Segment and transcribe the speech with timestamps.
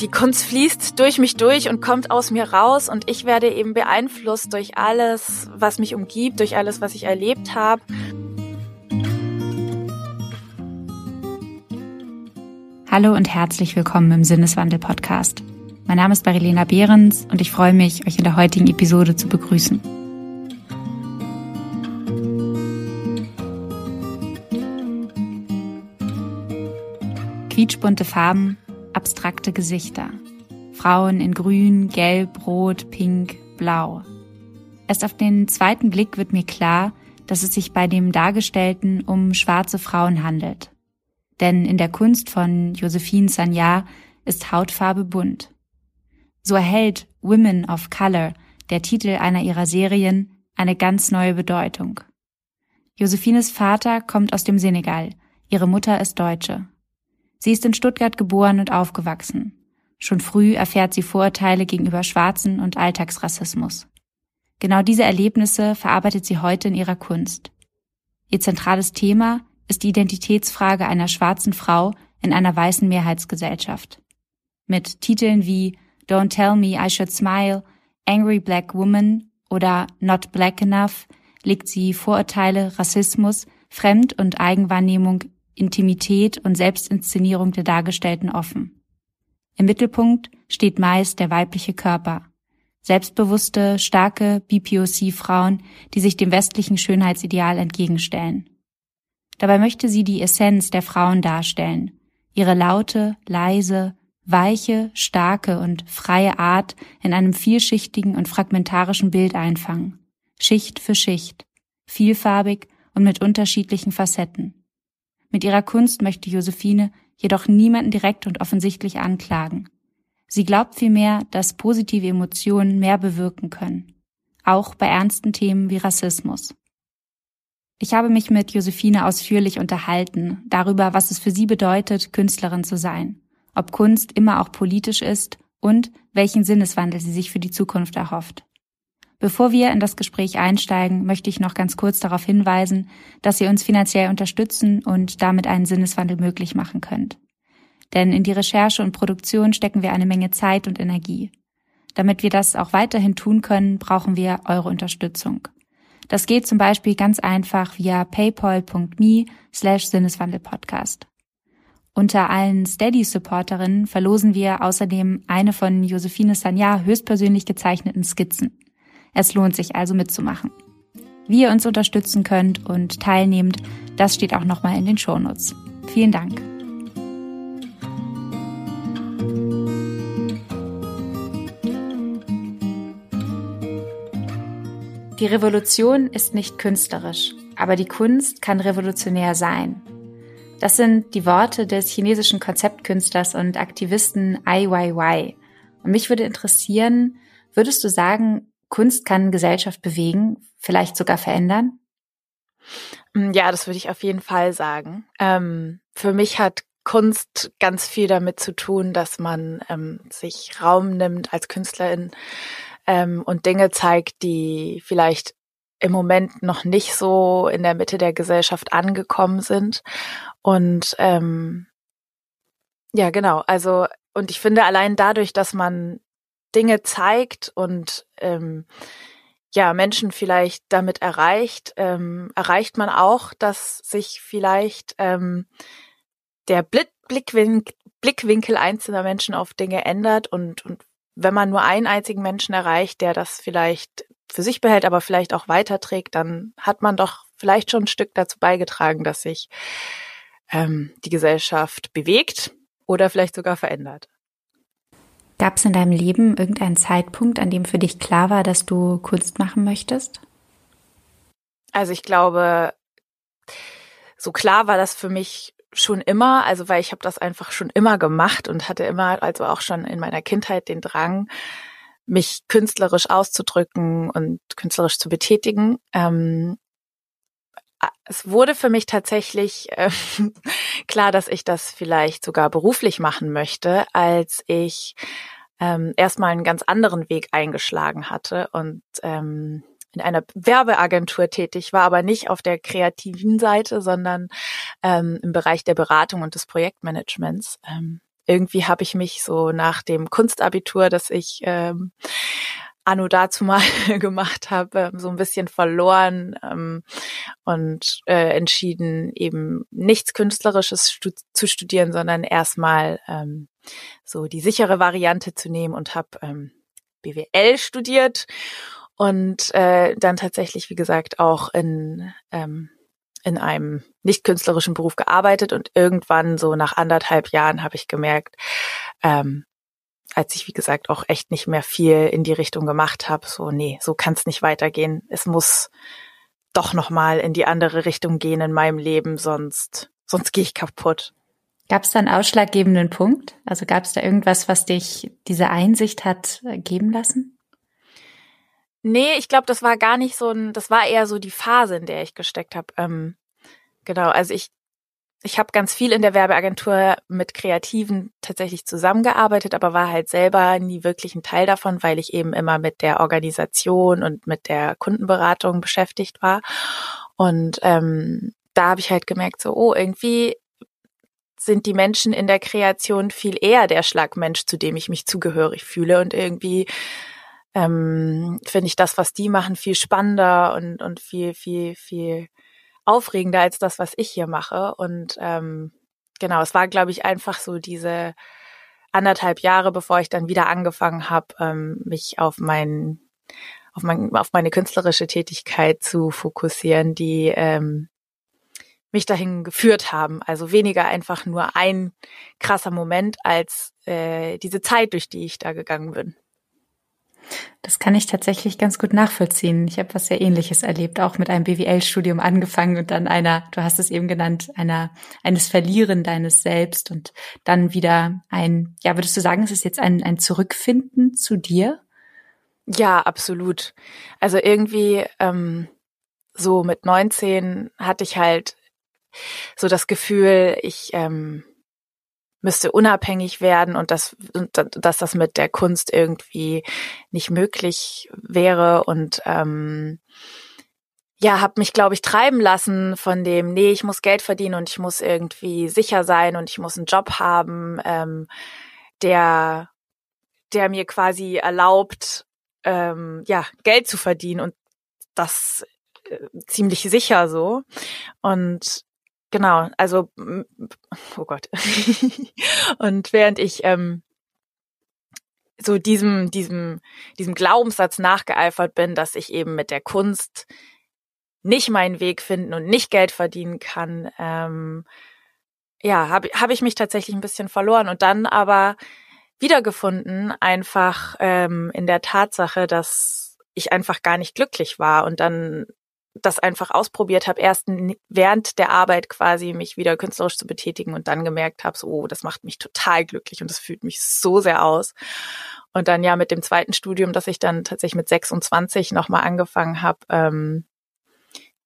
[0.00, 3.72] die Kunst fließt durch mich durch und kommt aus mir raus und ich werde eben
[3.72, 7.82] beeinflusst durch alles, was mich umgibt, durch alles, was ich erlebt habe.
[12.90, 15.42] Hallo und herzlich willkommen im Sinneswandel Podcast.
[15.86, 19.28] Mein Name ist Marilena Behrens und ich freue mich, euch in der heutigen Episode zu
[19.28, 19.80] begrüßen.
[27.50, 28.58] Quietschbunte Farben
[28.96, 30.10] abstrakte Gesichter.
[30.72, 34.02] Frauen in Grün, Gelb, Rot, Pink, Blau.
[34.88, 36.92] Erst auf den zweiten Blick wird mir klar,
[37.26, 40.70] dass es sich bei dem Dargestellten um schwarze Frauen handelt.
[41.40, 43.86] Denn in der Kunst von Josephine Sanyar
[44.24, 45.52] ist Hautfarbe bunt.
[46.42, 48.32] So erhält Women of Color,
[48.70, 52.00] der Titel einer ihrer Serien, eine ganz neue Bedeutung.
[52.96, 55.10] Josephines Vater kommt aus dem Senegal,
[55.50, 56.66] ihre Mutter ist Deutsche.
[57.38, 59.52] Sie ist in Stuttgart geboren und aufgewachsen.
[59.98, 63.88] Schon früh erfährt sie Vorurteile gegenüber Schwarzen und Alltagsrassismus.
[64.58, 67.50] Genau diese Erlebnisse verarbeitet sie heute in ihrer Kunst.
[68.30, 74.00] Ihr zentrales Thema ist die Identitätsfrage einer schwarzen Frau in einer weißen Mehrheitsgesellschaft.
[74.66, 75.78] Mit Titeln wie
[76.08, 77.64] Don't Tell Me I Should Smile,
[78.06, 81.06] Angry Black Woman oder Not Black Enough
[81.42, 85.24] legt sie Vorurteile, Rassismus, Fremd- und Eigenwahrnehmung
[85.56, 88.82] Intimität und Selbstinszenierung der Dargestellten offen.
[89.56, 92.26] Im Mittelpunkt steht meist der weibliche Körper.
[92.82, 95.62] Selbstbewusste, starke BPOC-Frauen,
[95.94, 98.48] die sich dem westlichen Schönheitsideal entgegenstellen.
[99.38, 101.98] Dabei möchte sie die Essenz der Frauen darstellen,
[102.32, 109.98] ihre laute, leise, weiche, starke und freie Art in einem vielschichtigen und fragmentarischen Bild einfangen,
[110.38, 111.46] Schicht für Schicht,
[111.86, 114.55] vielfarbig und mit unterschiedlichen Facetten.
[115.36, 119.68] Mit ihrer Kunst möchte Josephine jedoch niemanden direkt und offensichtlich anklagen.
[120.28, 123.92] Sie glaubt vielmehr, dass positive Emotionen mehr bewirken können.
[124.44, 126.54] Auch bei ernsten Themen wie Rassismus.
[127.78, 132.78] Ich habe mich mit Josephine ausführlich unterhalten darüber, was es für sie bedeutet, Künstlerin zu
[132.78, 133.20] sein,
[133.54, 138.45] ob Kunst immer auch politisch ist und welchen Sinneswandel sie sich für die Zukunft erhofft.
[139.18, 142.90] Bevor wir in das Gespräch einsteigen, möchte ich noch ganz kurz darauf hinweisen,
[143.22, 147.18] dass ihr uns finanziell unterstützen und damit einen Sinneswandel möglich machen könnt.
[147.94, 151.30] Denn in die Recherche und Produktion stecken wir eine Menge Zeit und Energie.
[151.94, 155.48] Damit wir das auch weiterhin tun können, brauchen wir eure Unterstützung.
[156.08, 161.06] Das geht zum Beispiel ganz einfach via paypal.me slash Sinneswandelpodcast.
[161.94, 168.58] Unter allen Steady-Supporterinnen verlosen wir außerdem eine von Josephine Sanyar höchstpersönlich gezeichneten Skizzen.
[169.18, 170.50] Es lohnt sich also mitzumachen.
[171.26, 173.56] Wie ihr uns unterstützen könnt und teilnehmt,
[173.96, 175.54] das steht auch nochmal in den Shownotes.
[175.86, 176.42] Vielen Dank.
[185.18, 189.80] Die Revolution ist nicht künstlerisch, aber die Kunst kann revolutionär sein.
[190.60, 195.36] Das sind die Worte des chinesischen Konzeptkünstlers und Aktivisten Ai Weiwei.
[195.82, 197.16] Und mich würde interessieren,
[197.54, 201.78] würdest du sagen, Kunst kann Gesellschaft bewegen, vielleicht sogar verändern?
[203.14, 205.06] Mm, ja, das würde ich auf jeden Fall sagen.
[205.18, 210.96] Ähm, für mich hat Kunst ganz viel damit zu tun, dass man ähm, sich Raum
[210.96, 212.12] nimmt als Künstlerin
[212.86, 215.34] ähm, und Dinge zeigt, die vielleicht
[215.80, 219.82] im Moment noch nicht so in der Mitte der Gesellschaft angekommen sind.
[220.42, 221.66] Und ähm,
[222.92, 223.42] ja, genau.
[223.46, 226.00] Also, und ich finde allein dadurch, dass man
[226.54, 228.66] Dinge zeigt und ähm,
[229.54, 235.46] ja, Menschen vielleicht damit erreicht, ähm, erreicht man auch, dass sich vielleicht ähm,
[236.48, 240.82] der Blick, Blickwinkel, Blickwinkel einzelner Menschen auf Dinge ändert und, und
[241.14, 245.32] wenn man nur einen einzigen Menschen erreicht, der das vielleicht für sich behält, aber vielleicht
[245.32, 249.48] auch weiterträgt, dann hat man doch vielleicht schon ein Stück dazu beigetragen, dass sich
[250.50, 252.52] ähm, die Gesellschaft bewegt
[252.86, 254.08] oder vielleicht sogar verändert.
[255.38, 258.98] Gab es in deinem Leben irgendeinen Zeitpunkt, an dem für dich klar war, dass du
[258.98, 260.20] Kunst machen möchtest?
[261.72, 262.72] Also ich glaube,
[264.16, 267.68] so klar war das für mich schon immer, also weil ich habe das einfach schon
[267.70, 271.28] immer gemacht und hatte immer, also auch schon in meiner Kindheit den Drang,
[272.06, 275.78] mich künstlerisch auszudrücken und künstlerisch zu betätigen.
[275.92, 276.56] Ähm,
[278.04, 279.90] es wurde für mich tatsächlich äh,
[280.88, 284.94] klar, dass ich das vielleicht sogar beruflich machen möchte, als ich
[285.60, 289.62] ähm, erstmal einen ganz anderen Weg eingeschlagen hatte und ähm,
[289.92, 294.28] in einer Werbeagentur tätig war, aber nicht auf der kreativen Seite, sondern
[294.82, 297.58] ähm, im Bereich der Beratung und des Projektmanagements.
[297.66, 301.92] Ähm, irgendwie habe ich mich so nach dem Kunstabitur, das ich ähm,
[302.86, 303.60] anno dazu mal
[303.98, 306.82] gemacht habe, ähm, so ein bisschen verloren ähm,
[307.44, 313.48] und äh, entschieden, eben nichts Künstlerisches stu zu studieren, sondern erstmal ähm,
[314.04, 316.52] so die sichere Variante zu nehmen und habe ähm,
[317.02, 318.26] BWL studiert
[318.96, 322.70] und äh, dann tatsächlich, wie gesagt, auch in ähm,
[323.24, 328.36] in einem nicht künstlerischen Beruf gearbeitet und irgendwann so nach anderthalb Jahren habe ich gemerkt,
[329.02, 329.44] ähm,
[330.16, 333.50] als ich wie gesagt auch echt nicht mehr viel in die Richtung gemacht habe, so
[333.50, 335.02] nee, so kann es nicht weitergehen.
[335.10, 335.70] Es muss
[336.54, 340.54] doch noch mal in die andere Richtung gehen in meinem Leben, sonst sonst gehe ich
[340.54, 341.12] kaputt.
[341.68, 343.34] Gab es da einen ausschlaggebenden Punkt?
[343.44, 347.38] Also gab es da irgendwas, was dich diese Einsicht hat äh, geben lassen?
[348.82, 351.76] Nee, ich glaube, das war gar nicht so ein, das war eher so die Phase,
[351.76, 352.68] in der ich gesteckt habe.
[352.76, 353.16] Ähm,
[353.84, 354.50] genau, also ich,
[355.26, 360.58] ich habe ganz viel in der Werbeagentur mit Kreativen tatsächlich zusammengearbeitet, aber war halt selber
[360.60, 364.76] nie wirklich ein Teil davon, weil ich eben immer mit der Organisation und mit der
[364.76, 366.40] Kundenberatung beschäftigt war.
[367.16, 370.36] Und ähm, da habe ich halt gemerkt, so, oh, irgendwie
[371.38, 375.64] sind die Menschen in der Kreation viel eher der Schlagmensch, zu dem ich mich zugehörig
[375.64, 376.66] fühle und irgendwie
[377.54, 382.28] ähm, finde ich das, was die machen, viel spannender und, und viel, viel, viel
[382.86, 384.74] aufregender als das, was ich hier mache.
[384.76, 385.72] Und ähm,
[386.18, 388.14] genau, es war, glaube ich, einfach so diese
[388.92, 393.00] anderthalb Jahre, bevor ich dann wieder angefangen habe, ähm, mich auf mein,
[393.74, 397.88] auf, mein, auf meine künstlerische Tätigkeit zu fokussieren, die ähm,
[398.92, 400.22] mich dahin geführt haben.
[400.22, 401.92] Also weniger einfach nur ein
[402.38, 406.16] krasser Moment als äh, diese Zeit, durch die ich da gegangen bin.
[407.62, 409.66] Das kann ich tatsächlich ganz gut nachvollziehen.
[409.66, 413.62] Ich habe was sehr ähnliches erlebt, auch mit einem BWL-Studium angefangen und dann einer, du
[413.62, 414.90] hast es eben genannt, einer,
[415.22, 417.12] eines Verlieren deines Selbst und
[417.44, 421.80] dann wieder ein, ja, würdest du sagen, es ist jetzt ein, ein Zurückfinden zu dir?
[422.66, 423.74] Ja, absolut.
[424.20, 425.68] Also irgendwie ähm,
[426.34, 428.56] so mit 19 hatte ich halt
[429.56, 431.44] so das Gefühl, ich ähm,
[432.46, 434.16] müsste unabhängig werden und dass,
[434.54, 436.62] dass das mit der Kunst irgendwie
[437.10, 439.98] nicht möglich wäre und ähm,
[441.18, 444.70] ja, habe mich, glaube ich, treiben lassen von dem, nee, ich muss Geld verdienen und
[444.70, 448.28] ich muss irgendwie sicher sein und ich muss einen Job haben, ähm,
[449.02, 449.70] der,
[450.52, 452.26] der mir quasi erlaubt,
[452.62, 454.54] ähm, ja, Geld zu verdienen und
[455.16, 455.66] das
[456.08, 457.62] äh, ziemlich sicher so.
[458.20, 458.85] Und
[459.30, 461.48] Genau, also oh Gott.
[462.78, 464.02] und während ich ähm,
[465.58, 466.80] so diesem diesem
[467.18, 470.46] diesem Glaubenssatz nachgeeifert bin, dass ich eben mit der Kunst
[471.42, 474.84] nicht meinen Weg finden und nicht Geld verdienen kann, ähm,
[475.82, 478.76] ja, habe hab ich mich tatsächlich ein bisschen verloren und dann aber
[479.38, 485.66] wiedergefunden, einfach ähm, in der Tatsache, dass ich einfach gar nicht glücklich war und dann
[486.22, 487.68] das einfach ausprobiert habe, erst
[488.08, 492.06] während der Arbeit quasi mich wieder künstlerisch zu betätigen und dann gemerkt habe, so, oh,
[492.06, 494.94] das macht mich total glücklich und das fühlt mich so sehr aus.
[495.72, 499.82] Und dann ja mit dem zweiten Studium, das ich dann tatsächlich mit 26 nochmal angefangen
[499.82, 500.64] habe, ähm,